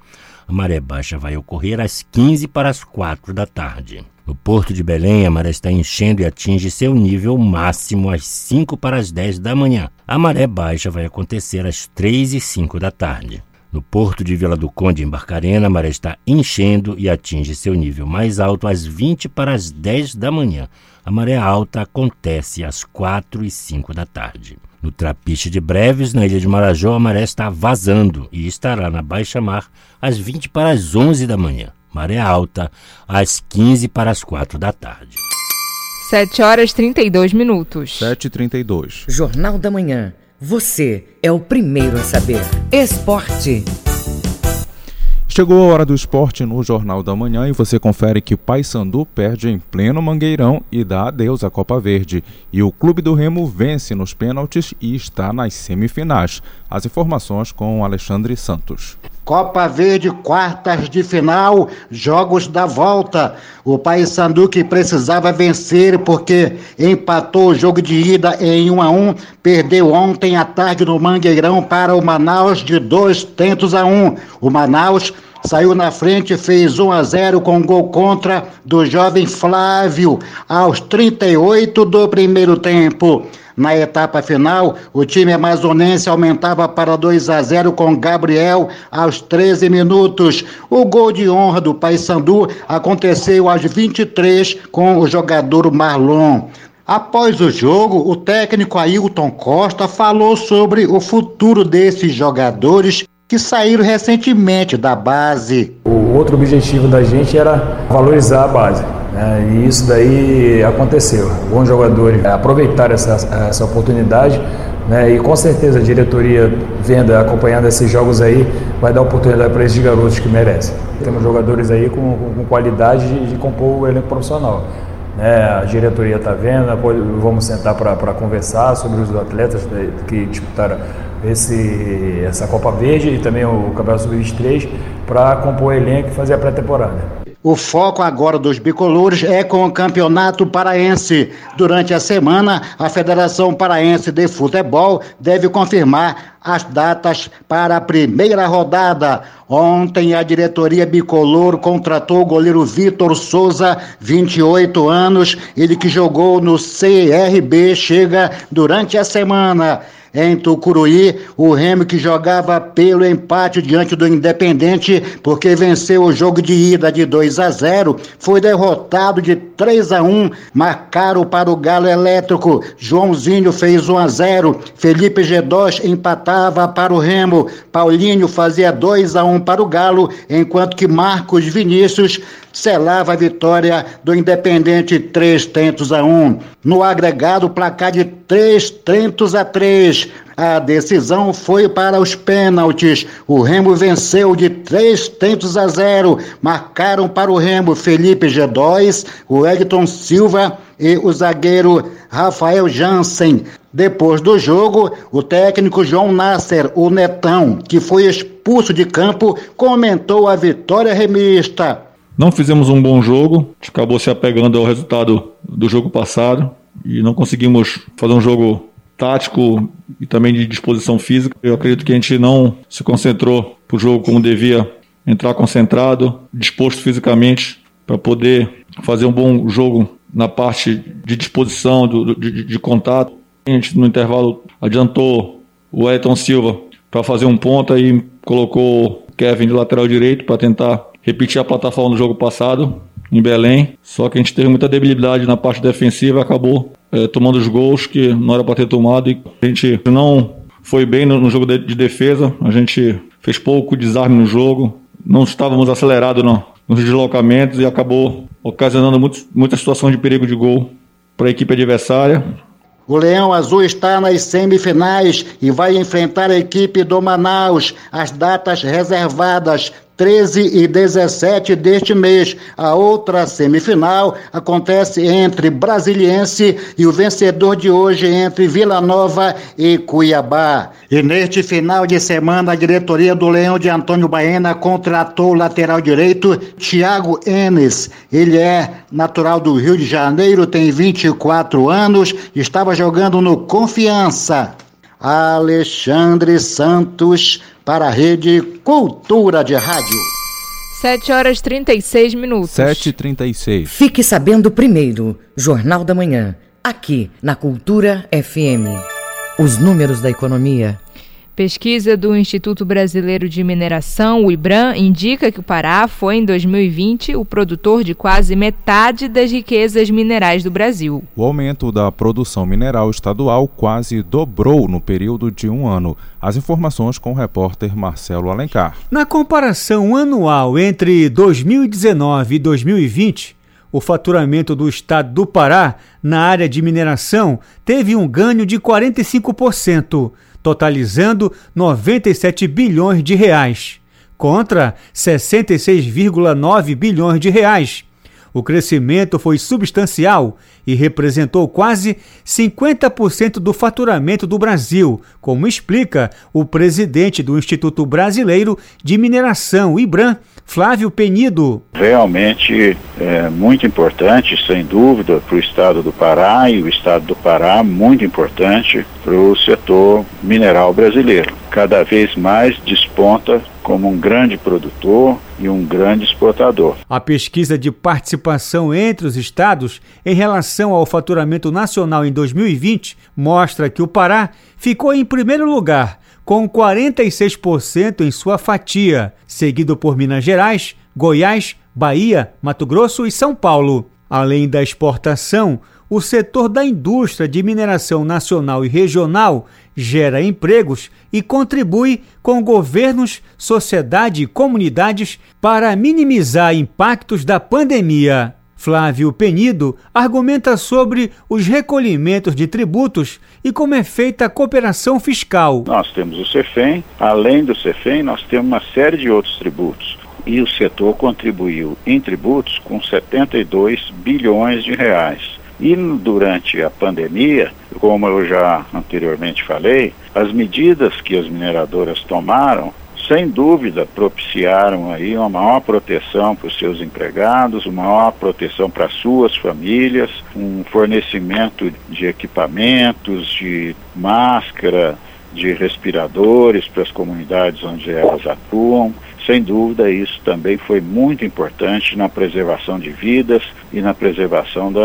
[0.47, 4.05] A maré baixa vai ocorrer às 15 para as 4 da tarde.
[4.29, 8.77] No porto de Belém, a maré está enchendo e atinge seu nível máximo às 5
[8.77, 9.89] para as 10 da manhã.
[10.07, 13.43] A maré baixa vai acontecer às 3 e 5 da tarde.
[13.71, 17.73] No porto de Vila do Conde, em Barcarena, a maré está enchendo e atinge seu
[17.73, 20.69] nível mais alto às 20 para as 10 da manhã.
[21.03, 24.59] A maré alta acontece às 4 e 5 da tarde.
[24.79, 29.01] No Trapiche de Breves, na ilha de Marajó, a maré está vazando e estará na
[29.01, 32.71] baixa mar às 20 para as 11 da manhã maré alta,
[33.07, 35.15] às 15 para as 4 da tarde.
[36.09, 37.99] 7 horas 32 minutos.
[37.99, 39.05] 7h32.
[39.07, 40.13] Jornal da Manhã.
[40.41, 42.41] Você é o primeiro a saber.
[42.71, 43.63] Esporte.
[45.27, 49.47] Chegou a hora do esporte no Jornal da Manhã e você confere que Paysandu perde
[49.47, 52.23] em pleno Mangueirão e dá adeus à Copa Verde.
[52.51, 56.41] E o Clube do Remo vence nos pênaltis e está nas semifinais.
[56.69, 58.97] As informações com Alexandre Santos.
[59.29, 63.35] Copa Verde, quartas de final, jogos da volta.
[63.63, 69.15] O Paysandu que precisava vencer porque empatou o jogo de ida em 1 a 1,
[69.43, 74.15] perdeu ontem à tarde no Mangueirão para o Manaus de dois tentos a um.
[74.41, 75.13] O Manaus
[75.45, 81.85] saiu na frente, fez 1 a 0 com gol contra do jovem Flávio aos 38
[81.85, 83.27] do primeiro tempo.
[83.59, 89.69] Na etapa final, o time amazonense aumentava para 2 a 0 com Gabriel aos 13
[89.69, 90.45] minutos.
[90.69, 96.43] O gol de honra do Paysandu aconteceu aos 23 com o jogador Marlon.
[96.87, 103.83] Após o jogo, o técnico Ailton Costa falou sobre o futuro desses jogadores que saíram
[103.83, 105.75] recentemente da base.
[105.83, 107.57] O outro objetivo da gente era
[107.89, 108.98] valorizar a base.
[109.13, 109.49] Né?
[109.51, 111.29] E isso daí aconteceu.
[111.49, 113.13] Bons jogadores aproveitaram essa,
[113.49, 114.41] essa oportunidade
[114.87, 115.11] né?
[115.11, 118.47] e com certeza a diretoria vendo, acompanhando esses jogos aí,
[118.81, 120.75] vai dar oportunidade para esses garotos que merecem.
[121.03, 124.63] Temos jogadores aí com, com qualidade de, de compor o elenco profissional.
[125.17, 125.59] Né?
[125.61, 126.67] A diretoria está vendo,
[127.19, 129.67] vamos sentar para conversar sobre os atletas
[130.07, 130.77] que disputaram
[131.25, 134.69] esse, essa Copa Verde e também o Campeonato Sub-23
[135.05, 137.18] para compor o elenco e fazer a pré-temporada.
[137.41, 141.31] O foco agora dos bicolores é com o Campeonato Paraense.
[141.55, 148.45] Durante a semana, a Federação Paraense de Futebol deve confirmar as datas para a primeira
[148.45, 149.21] rodada.
[149.47, 156.57] Ontem, a diretoria bicolor contratou o goleiro Vitor Souza, 28 anos, ele que jogou no
[156.57, 159.79] CRB, chega durante a semana.
[160.13, 166.41] Em Tucuruí, o Remo que jogava pelo empate diante do Independente, porque venceu o jogo
[166.41, 171.55] de ida de 2 a 0, foi derrotado de 3 a 1, marcaram para o
[171.55, 172.63] Galo Elétrico.
[172.77, 179.23] Joãozinho fez 1 a 0, Felipe Gedós empatava para o Remo, Paulinho fazia 2 a
[179.23, 182.19] 1 para o Galo, enquanto que Marcos Vinícius
[182.51, 186.39] selava a vitória do Independente três tentos a um.
[186.63, 190.07] No agregado, placar de três tentos a três.
[190.35, 193.05] A decisão foi para os pênaltis.
[193.27, 196.17] O Remo venceu de três tentos a zero.
[196.41, 203.43] Marcaram para o Remo Felipe G2, o Edson Silva e o zagueiro Rafael Jansen.
[203.71, 210.27] Depois do jogo, o técnico João Nasser, o Netão, que foi expulso de campo, comentou
[210.27, 211.88] a vitória remista.
[212.19, 216.51] Não fizemos um bom jogo, acabou se apegando ao resultado do jogo passado
[216.83, 218.67] e não conseguimos fazer um jogo
[218.97, 221.37] tático e também de disposição física.
[221.41, 224.69] Eu acredito que a gente não se concentrou para o jogo como devia
[225.07, 232.13] entrar concentrado, disposto fisicamente para poder fazer um bom jogo na parte de disposição, do,
[232.13, 233.13] de, de, contato.
[233.45, 235.41] A gente no intervalo adiantou
[235.71, 236.57] o Elton Silva
[236.91, 241.43] para fazer um ponta e colocou o Kevin de lateral direito para tentar repetir a
[241.43, 242.81] plataforma do jogo passado
[243.11, 243.77] em Belém.
[243.81, 247.87] Só que a gente teve muita debilidade na parte defensiva acabou é, tomando os gols
[247.87, 249.09] que não era para ter tomado.
[249.09, 253.39] E a gente não foi bem no, no jogo de, de, defesa, a gente fez
[253.39, 259.59] pouco desarme no jogo, não estávamos acelerados no, nos deslocamentos e acabou ocasionando muitos, muitas
[259.59, 260.71] situações de perigo de gol
[261.17, 262.23] para a equipe adversária.
[262.87, 267.75] O Leão Azul está nas semifinais e vai enfrentar a equipe do Manaus.
[267.91, 272.33] As datas reservadas 13 e 17 deste mês.
[272.55, 279.77] A outra semifinal acontece entre Brasiliense e o vencedor de hoje entre Vila Nova e
[279.77, 280.69] Cuiabá.
[280.89, 285.81] E neste final de semana, a diretoria do Leão de Antônio Baena contratou o lateral
[285.81, 287.89] direito Thiago Enes.
[288.09, 294.55] Ele é natural do Rio de Janeiro, tem 24 anos, estava jogando no Confiança.
[295.01, 299.99] Alexandre Santos para a Rede Cultura de Rádio.
[300.81, 302.49] 7 horas e 36 minutos.
[302.49, 308.65] 7 e 36 Fique sabendo primeiro, Jornal da Manhã, aqui na Cultura FM.
[309.37, 310.79] Os números da economia
[311.39, 317.15] Pesquisa do Instituto Brasileiro de Mineração, o IBRAM, indica que o Pará foi, em 2020,
[317.15, 321.01] o produtor de quase metade das riquezas minerais do Brasil.
[321.15, 325.95] O aumento da produção mineral estadual quase dobrou no período de um ano.
[326.21, 328.75] As informações com o repórter Marcelo Alencar.
[328.91, 333.37] Na comparação anual entre 2019 e 2020,
[333.71, 340.11] o faturamento do estado do Pará na área de mineração teve um ganho de 45%
[340.41, 343.79] totalizando 97 bilhões de reais,
[344.17, 347.83] contra 66,9 bilhões de reais.
[348.33, 356.45] O crescimento foi substancial e representou quase 50% do faturamento do Brasil, como explica o
[356.45, 360.17] presidente do Instituto Brasileiro de Mineração, IBRAM,
[360.49, 361.61] Flávio Penido.
[361.75, 367.15] Realmente é muito importante, sem dúvida, para o estado do Pará e o estado do
[367.15, 371.35] Pará muito importante para o setor mineral brasileiro.
[371.51, 376.75] Cada vez mais desponta como um grande produtor e um grande exportador.
[376.89, 383.69] A pesquisa de participação entre os estados em relação ao faturamento nacional em 2020 mostra
[383.69, 385.98] que o Pará ficou em primeiro lugar
[386.29, 393.33] com 46% em sua fatia, seguido por Minas Gerais, Goiás, Bahia, Mato Grosso e São
[393.33, 393.89] Paulo.
[394.07, 395.59] Além da exportação,
[395.89, 403.23] o setor da indústria de mineração nacional e regional gera empregos e contribui com governos,
[403.35, 408.35] sociedade e comunidades para minimizar impactos da pandemia.
[408.59, 415.63] Flávio Penido argumenta sobre os recolhimentos de tributos e como é feita a cooperação fiscal.
[415.65, 419.97] Nós temos o CEFEM, além do CEFEM, nós temos uma série de outros tributos.
[420.25, 425.39] E o setor contribuiu em tributos com 72 bilhões de reais.
[425.57, 432.73] E durante a pandemia, como eu já anteriormente falei, as medidas que as mineradoras tomaram
[433.09, 438.87] sem dúvida propiciaram aí uma maior proteção para os seus empregados, uma maior proteção para
[438.87, 444.95] suas famílias, um fornecimento de equipamentos, de máscara,
[445.33, 448.93] de respiradores para as comunidades onde elas atuam.
[449.25, 453.41] Sem dúvida, isso também foi muito importante na preservação de vidas
[453.73, 454.79] e na preservação do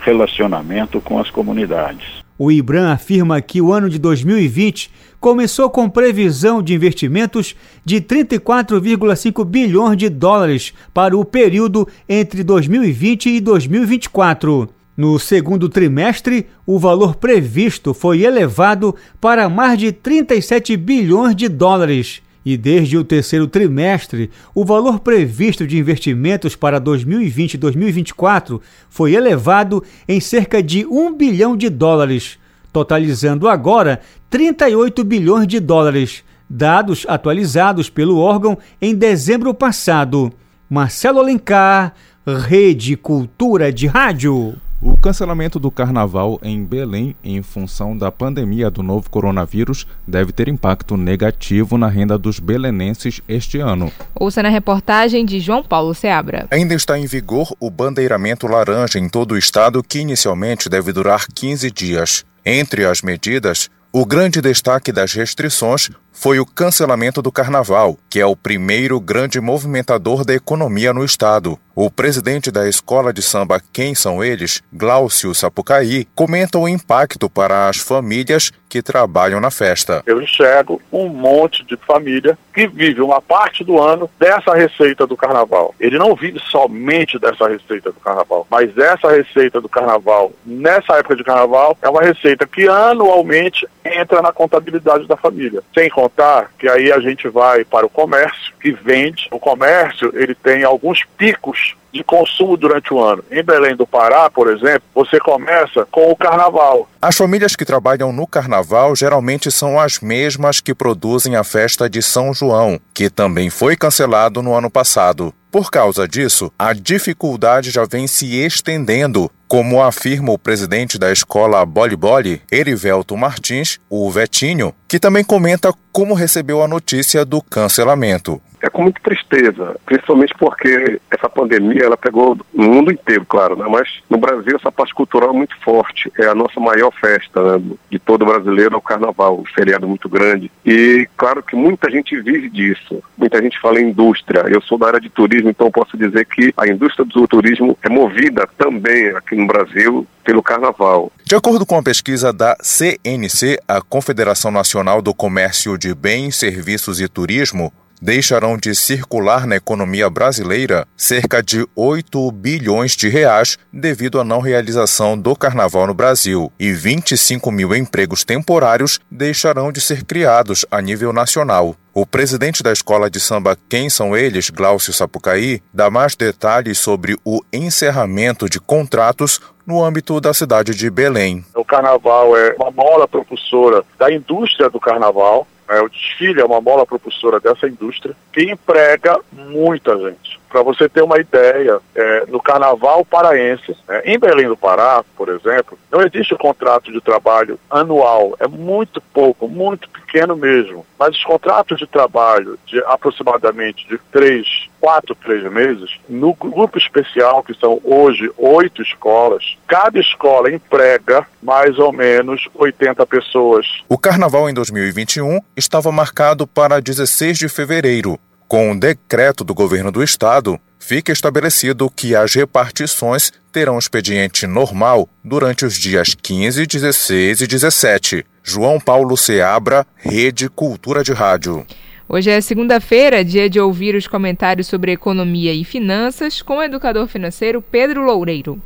[0.00, 2.06] relacionamento com as comunidades.
[2.36, 4.90] O IBRAM afirma que o ano de 2020
[5.20, 7.54] começou com previsão de investimentos
[7.84, 14.68] de 34,5 bilhões de dólares para o período entre 2020 e 2024.
[14.96, 22.20] No segundo trimestre, o valor previsto foi elevado para mais de 37 bilhões de dólares
[22.48, 29.12] e desde o terceiro trimestre, o valor previsto de investimentos para 2020 e 2024 foi
[29.12, 32.38] elevado em cerca de 1 bilhão de dólares,
[32.72, 34.00] totalizando agora
[34.30, 40.30] 38 bilhões de dólares, dados atualizados pelo órgão em dezembro passado.
[40.68, 41.94] Marcelo Alencar,
[42.26, 44.54] Rede Cultura de Rádio.
[44.80, 50.46] O cancelamento do carnaval em Belém, em função da pandemia do novo coronavírus, deve ter
[50.46, 53.90] impacto negativo na renda dos belenenses este ano.
[54.14, 56.46] Ouça na reportagem de João Paulo Seabra.
[56.50, 61.26] Ainda está em vigor o bandeiramento laranja em todo o estado, que inicialmente deve durar
[61.26, 62.24] 15 dias.
[62.44, 63.68] Entre as medidas,
[64.00, 65.90] o grande destaque das restrições
[66.20, 71.56] foi o cancelamento do carnaval, que é o primeiro grande movimentador da economia no estado.
[71.76, 77.68] O presidente da escola de samba Quem São Eles, Glaucio Sapucaí, comenta o impacto para
[77.68, 80.02] as famílias que trabalham na festa.
[80.04, 85.16] Eu enxergo um monte de família que vive uma parte do ano dessa receita do
[85.16, 85.72] carnaval.
[85.78, 91.14] Ele não vive somente dessa receita do carnaval, mas essa receita do carnaval, nessa época
[91.14, 95.62] de carnaval, é uma receita que anualmente entra na contabilidade da família.
[95.72, 99.28] Sem contar que aí a gente vai para o comércio, que vende.
[99.30, 103.24] O comércio, ele tem alguns picos de consumo durante o ano.
[103.30, 106.88] Em Belém do Pará, por exemplo, você começa com o carnaval.
[107.00, 112.02] As famílias que trabalham no carnaval geralmente são as mesmas que produzem a festa de
[112.02, 115.32] São João, que também foi cancelado no ano passado.
[115.50, 121.64] Por causa disso, a dificuldade já vem se estendendo, como afirma o presidente da escola
[121.64, 128.42] Boli Boli, Erivelto Martins, o Vetinho, que também comenta como recebeu a notícia do cancelamento
[128.60, 133.66] é com muita tristeza, principalmente porque essa pandemia ela pegou no mundo inteiro, claro, né?
[133.68, 136.10] mas no Brasil essa parte cultural é muito forte.
[136.18, 137.76] É a nossa maior festa né?
[137.90, 140.50] de todo brasileiro, é o carnaval, um feriado muito grande.
[140.64, 144.44] E claro que muita gente vive disso, muita gente fala em indústria.
[144.48, 147.88] Eu sou da área de turismo, então posso dizer que a indústria do turismo é
[147.88, 151.10] movida também aqui no Brasil pelo carnaval.
[151.24, 157.00] De acordo com a pesquisa da CNC, a Confederação Nacional do Comércio de Bens, Serviços
[157.00, 164.20] e Turismo, deixarão de circular na economia brasileira cerca de 8 bilhões de reais devido
[164.20, 170.04] à não realização do carnaval no Brasil e 25 mil empregos temporários deixarão de ser
[170.04, 171.74] criados a nível nacional.
[171.94, 177.16] O presidente da escola de samba Quem São Eles, Glaucio Sapucaí, dá mais detalhes sobre
[177.24, 181.44] o encerramento de contratos no âmbito da cidade de Belém.
[181.54, 186.60] O carnaval é uma mola propulsora da indústria do carnaval, é, o desfile é uma
[186.60, 190.37] mola propulsora dessa indústria que emprega muita gente.
[190.48, 195.28] Para você ter uma ideia, é, no Carnaval Paraense, é, em Belém do Pará, por
[195.28, 200.86] exemplo, não existe o contrato de trabalho anual, é muito pouco, muito pequeno mesmo.
[200.98, 204.46] Mas os contratos de trabalho de aproximadamente de três,
[204.80, 211.78] quatro, três meses, no grupo especial, que são hoje oito escolas, cada escola emprega mais
[211.78, 213.66] ou menos 80 pessoas.
[213.88, 218.18] O carnaval em 2021 estava marcado para 16 de fevereiro.
[218.48, 225.06] Com um decreto do governo do estado, fica estabelecido que as repartições terão expediente normal
[225.22, 228.24] durante os dias 15, 16 e 17.
[228.42, 231.66] João Paulo Seabra, Rede Cultura de Rádio.
[232.08, 237.06] Hoje é segunda-feira, dia de ouvir os comentários sobre economia e finanças com o educador
[237.06, 238.58] financeiro Pedro Loureiro.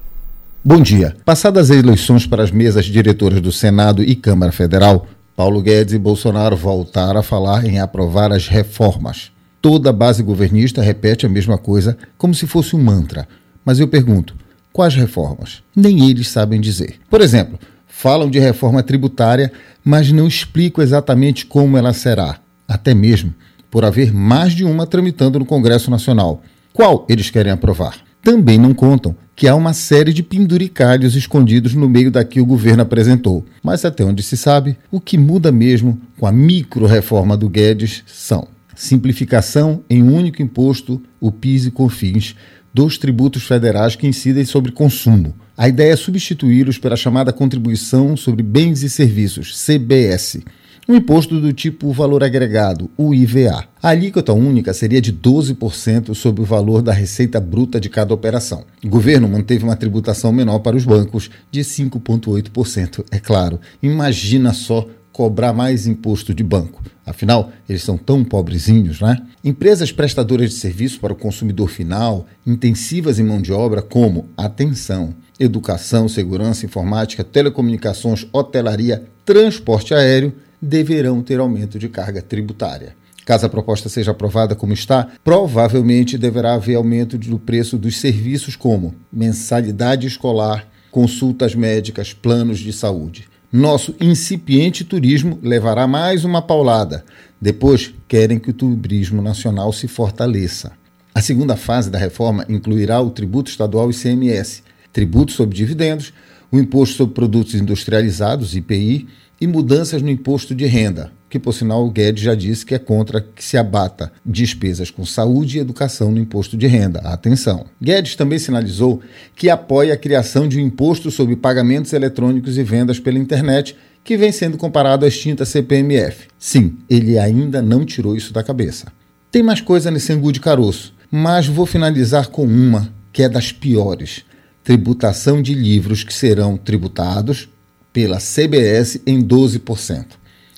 [0.64, 1.16] Bom dia.
[1.24, 5.98] Passadas as eleições para as mesas diretoras do Senado e Câmara Federal, Paulo Guedes e
[5.98, 9.31] Bolsonaro voltaram a falar em aprovar as reformas.
[9.62, 13.28] Toda a base governista repete a mesma coisa como se fosse um mantra.
[13.64, 14.34] Mas eu pergunto:
[14.72, 15.62] quais reformas?
[15.74, 16.96] Nem eles sabem dizer.
[17.08, 19.52] Por exemplo, falam de reforma tributária,
[19.84, 23.32] mas não explicam exatamente como ela será, até mesmo
[23.70, 26.42] por haver mais de uma tramitando no Congresso Nacional.
[26.72, 27.94] Qual eles querem aprovar?
[28.20, 32.44] Também não contam que há uma série de penduricalhos escondidos no meio da que o
[32.44, 33.46] governo apresentou.
[33.62, 38.48] Mas até onde se sabe, o que muda mesmo com a micro-reforma do Guedes são
[38.82, 42.34] simplificação em um único imposto, o PIS e COFINS,
[42.74, 45.34] dos tributos federais que incidem sobre consumo.
[45.56, 50.40] A ideia é substituí-los pela chamada Contribuição sobre Bens e Serviços, CBS,
[50.88, 53.68] um imposto do tipo valor agregado, o IVA.
[53.80, 58.64] A alíquota única seria de 12% sobre o valor da receita bruta de cada operação.
[58.84, 63.04] O governo manteve uma tributação menor para os bancos, de 5,8%.
[63.12, 66.82] É claro, imagina só cobrar mais imposto de banco.
[67.04, 69.18] Afinal, eles são tão pobrezinhos, né?
[69.42, 75.12] Empresas prestadoras de serviço para o consumidor final, intensivas em mão de obra, como atenção,
[75.38, 82.94] educação, segurança, informática, telecomunicações, hotelaria, transporte aéreo, deverão ter aumento de carga tributária.
[83.24, 88.56] Caso a proposta seja aprovada como está, provavelmente deverá haver aumento do preço dos serviços
[88.56, 93.28] como mensalidade escolar, consultas médicas, planos de saúde.
[93.52, 97.04] Nosso incipiente turismo levará mais uma paulada.
[97.38, 100.72] Depois, querem que o turismo nacional se fortaleça.
[101.14, 106.14] A segunda fase da reforma incluirá o tributo estadual ICMS, tributo sobre dividendos,
[106.50, 109.06] o imposto sobre produtos industrializados, IPI,
[109.42, 112.78] e mudanças no imposto de renda, que por sinal o Guedes já disse que é
[112.78, 117.00] contra que se abata despesas com saúde e educação no imposto de renda.
[117.00, 117.66] Atenção.
[117.82, 119.00] Guedes também sinalizou
[119.34, 124.16] que apoia a criação de um imposto sobre pagamentos eletrônicos e vendas pela internet, que
[124.16, 126.28] vem sendo comparado à extinta CPMF.
[126.38, 128.92] Sim, ele ainda não tirou isso da cabeça.
[129.28, 133.50] Tem mais coisa nesse angu de caroço, mas vou finalizar com uma que é das
[133.50, 134.24] piores:
[134.62, 137.48] tributação de livros que serão tributados
[137.92, 140.06] pela CBS em 12%.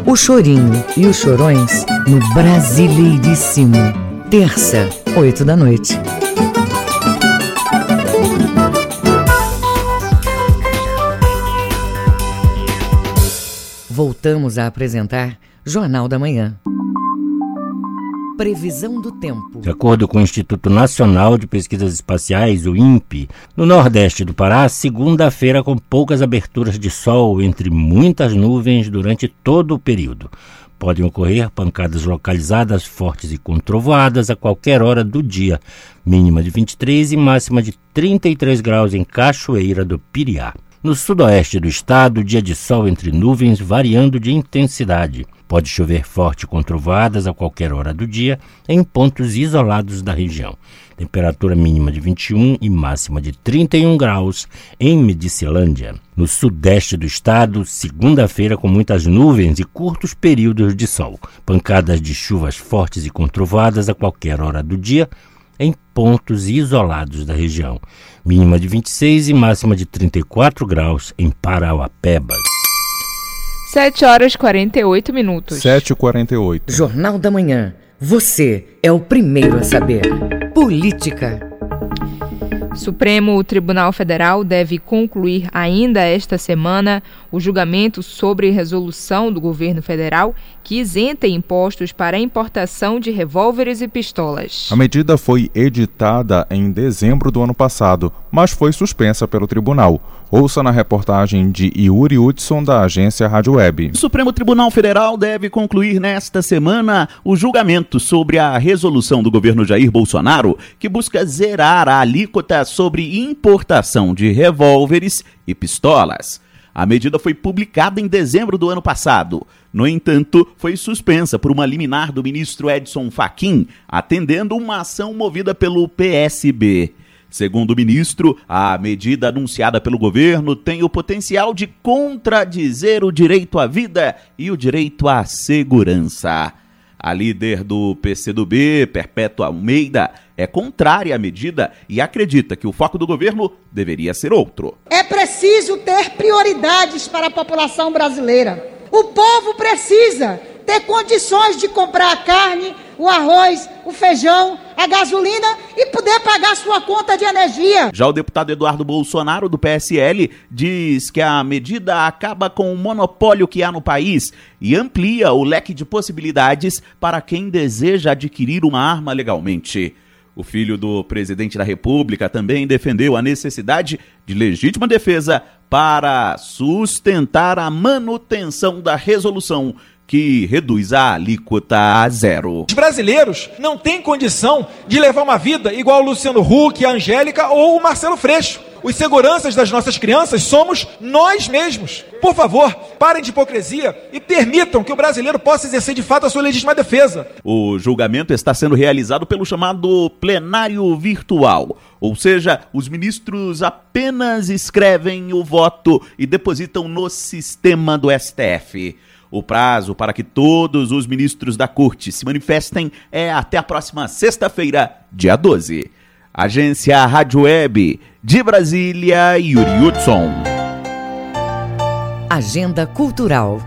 [0.05, 3.77] O Chorinho e os Chorões no Brasileiríssimo.
[4.29, 5.97] Terça, oito da noite.
[13.89, 16.57] Voltamos a apresentar Jornal da Manhã.
[18.37, 19.61] Previsão do tempo.
[19.61, 24.67] De acordo com o Instituto Nacional de Pesquisas Espaciais, o INPE, no nordeste do Pará,
[24.67, 30.31] segunda-feira com poucas aberturas de sol entre muitas nuvens durante todo o período.
[30.79, 35.59] Podem ocorrer pancadas localizadas fortes e com trovoadas a qualquer hora do dia,
[36.03, 40.55] mínima de 23 e máxima de 33 graus em Cachoeira do Piriá.
[40.83, 45.25] No sudoeste do estado, dia de sol entre nuvens variando de intensidade.
[45.47, 50.57] Pode chover forte com trovoadas a qualquer hora do dia em pontos isolados da região.
[50.97, 54.47] Temperatura mínima de 21 e máxima de 31 graus
[54.79, 55.95] em Medicilândia.
[56.15, 61.19] No sudeste do estado, segunda-feira com muitas nuvens e curtos períodos de sol.
[61.45, 65.09] Pancadas de chuvas fortes e com trovoadas a qualquer hora do dia
[65.59, 67.79] em pontos isolados da região.
[68.25, 72.52] Mínima de 26 e máxima de 34 graus em Parauapebas.
[73.73, 75.57] 7 horas 48 minutos.
[75.57, 76.61] 7h48.
[76.67, 77.73] Jornal da Manhã.
[77.99, 80.03] Você é o primeiro a saber.
[80.53, 81.39] Política.
[82.75, 87.01] Supremo Tribunal Federal deve concluir ainda esta semana
[87.31, 93.81] o julgamento sobre resolução do governo federal que isenta impostos para a importação de revólveres
[93.81, 94.69] e pistolas.
[94.71, 100.22] A medida foi editada em dezembro do ano passado, mas foi suspensa pelo tribunal.
[100.35, 103.91] Ouça na reportagem de Yuri Hudson, da agência Rádio Web.
[103.93, 109.63] O Supremo Tribunal Federal deve concluir nesta semana o julgamento sobre a resolução do governo
[109.63, 116.41] Jair Bolsonaro, que busca zerar a alíquota sobre importação de revólveres e pistolas.
[116.73, 119.45] A medida foi publicada em dezembro do ano passado.
[119.71, 125.53] No entanto, foi suspensa por uma liminar do ministro Edson Fachin, atendendo uma ação movida
[125.53, 126.91] pelo PSB.
[127.33, 133.57] Segundo o ministro, a medida anunciada pelo governo tem o potencial de contradizer o direito
[133.57, 136.53] à vida e o direito à segurança.
[136.99, 142.99] A líder do PCdoB, Perpétua Almeida, é contrária à medida e acredita que o foco
[142.99, 144.77] do governo deveria ser outro.
[144.87, 148.63] É preciso ter prioridades para a população brasileira.
[148.91, 155.57] O povo precisa ter condições de comprar a carne, o arroz, o feijão, a gasolina
[155.75, 157.89] e poder pagar sua conta de energia.
[157.93, 163.47] Já o deputado Eduardo Bolsonaro, do PSL, diz que a medida acaba com o monopólio
[163.47, 168.79] que há no país e amplia o leque de possibilidades para quem deseja adquirir uma
[168.79, 169.95] arma legalmente.
[170.35, 177.59] O filho do presidente da República também defendeu a necessidade de legítima defesa para sustentar
[177.59, 179.75] a manutenção da resolução
[180.05, 182.65] que reduz a alíquota a zero.
[182.67, 187.49] Os brasileiros não têm condição de levar uma vida igual o Luciano Huck, a Angélica
[187.49, 188.59] ou o Marcelo Freixo.
[188.83, 192.03] Os seguranças das nossas crianças somos nós mesmos.
[192.21, 196.29] Por favor, parem de hipocrisia e permitam que o brasileiro possa exercer de fato a
[196.29, 197.25] sua legítima defesa.
[197.45, 205.31] O julgamento está sendo realizado pelo chamado plenário virtual, ou seja, os ministros apenas escrevem
[205.31, 208.97] o voto e depositam no sistema do STF.
[209.35, 214.07] O prazo para que todos os ministros da corte se manifestem é até a próxima
[214.07, 215.89] sexta-feira, dia 12.
[216.31, 220.29] Agência Rádio Web de Brasília, Yuri Hudson.
[222.29, 223.59] Agenda Cultural.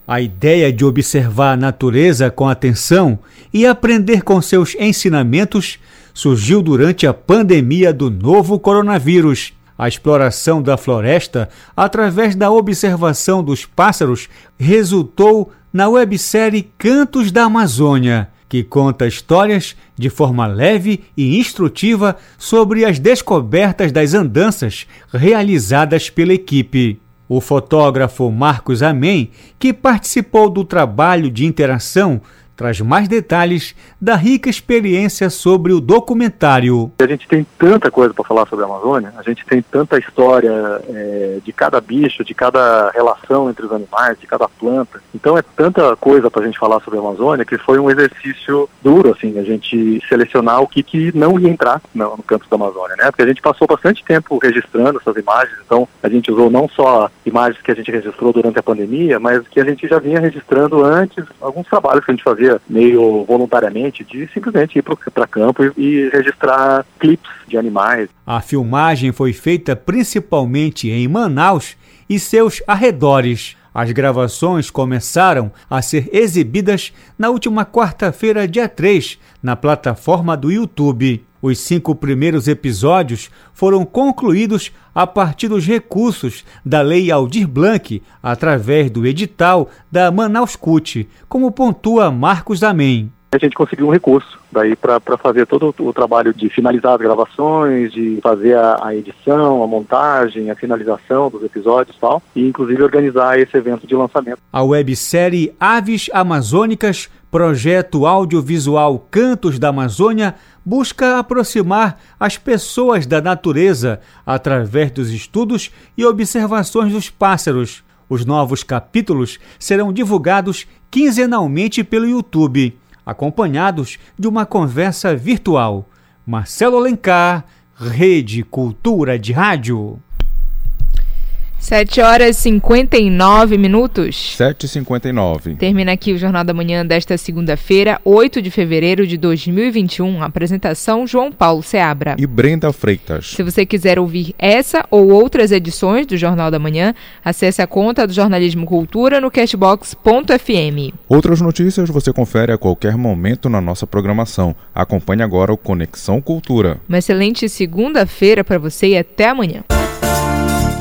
[0.08, 3.18] A ideia de observar a natureza com atenção
[3.52, 5.78] e aprender com seus ensinamentos
[6.14, 9.52] surgiu durante a pandemia do novo coronavírus.
[9.76, 18.30] A exploração da floresta através da observação dos pássaros resultou na websérie Cantos da Amazônia,
[18.48, 26.32] que conta histórias de forma leve e instrutiva sobre as descobertas das andanças realizadas pela
[26.32, 26.98] equipe.
[27.28, 32.20] O fotógrafo Marcos Amém, que participou do trabalho de interação,
[32.58, 36.90] traz mais detalhes da rica experiência sobre o documentário.
[36.98, 40.50] A gente tem tanta coisa para falar sobre a Amazônia, a gente tem tanta história
[40.88, 45.00] é, de cada bicho, de cada relação entre os animais, de cada planta.
[45.14, 48.68] Então é tanta coisa para a gente falar sobre a Amazônia que foi um exercício
[48.82, 52.56] duro, assim, a gente selecionar o que, que não ia entrar no, no campo da
[52.56, 53.04] Amazônia, né?
[53.12, 57.08] Porque a gente passou bastante tempo registrando essas imagens, então a gente usou não só
[57.24, 60.82] imagens que a gente registrou durante a pandemia, mas que a gente já vinha registrando
[60.82, 65.62] antes, alguns trabalhos que a gente fazia fazia meio voluntariamente de simplesmente ir para campo
[65.64, 68.08] e, e registrar clipes de animais.
[68.26, 71.76] A filmagem foi feita principalmente em Manaus
[72.08, 73.56] e seus arredores.
[73.74, 81.24] As gravações começaram a ser exibidas na última quarta-feira, dia 3, na plataforma do YouTube.
[81.40, 88.90] Os cinco primeiros episódios foram concluídos a partir dos recursos da Lei Aldir Blanc, através
[88.90, 93.12] do edital da Manaus CUT, como pontua Marcos Amém.
[93.30, 97.92] A gente conseguiu um recurso daí para fazer todo o trabalho de finalizar as gravações,
[97.92, 102.82] de fazer a, a, edição, a montagem, a finalização dos episódios e tal, e inclusive
[102.82, 104.38] organizar esse evento de lançamento.
[104.50, 114.00] A websérie Aves Amazônicas, projeto audiovisual Cantos da Amazônia, busca aproximar as pessoas da natureza
[114.24, 117.82] através dos estudos e observações dos pássaros.
[118.08, 125.88] Os novos capítulos serão divulgados quinzenalmente pelo YouTube, acompanhados de uma conversa virtual.
[126.26, 130.02] Marcelo Alencar, Rede Cultura de Rádio.
[131.58, 134.36] 7 horas e 59 minutos.
[134.38, 135.56] 7h59.
[135.56, 140.22] Termina aqui o Jornal da Manhã desta segunda-feira, 8 de fevereiro de 2021.
[140.22, 142.14] Apresentação João Paulo Seabra.
[142.18, 143.32] E Brenda Freitas.
[143.32, 146.94] Se você quiser ouvir essa ou outras edições do Jornal da Manhã,
[147.24, 150.94] acesse a conta do Jornalismo Cultura no cashbox.fm.
[151.08, 154.54] Outras notícias você confere a qualquer momento na nossa programação.
[154.74, 156.80] Acompanhe agora o Conexão Cultura.
[156.88, 159.64] Uma excelente segunda-feira para você e até amanhã.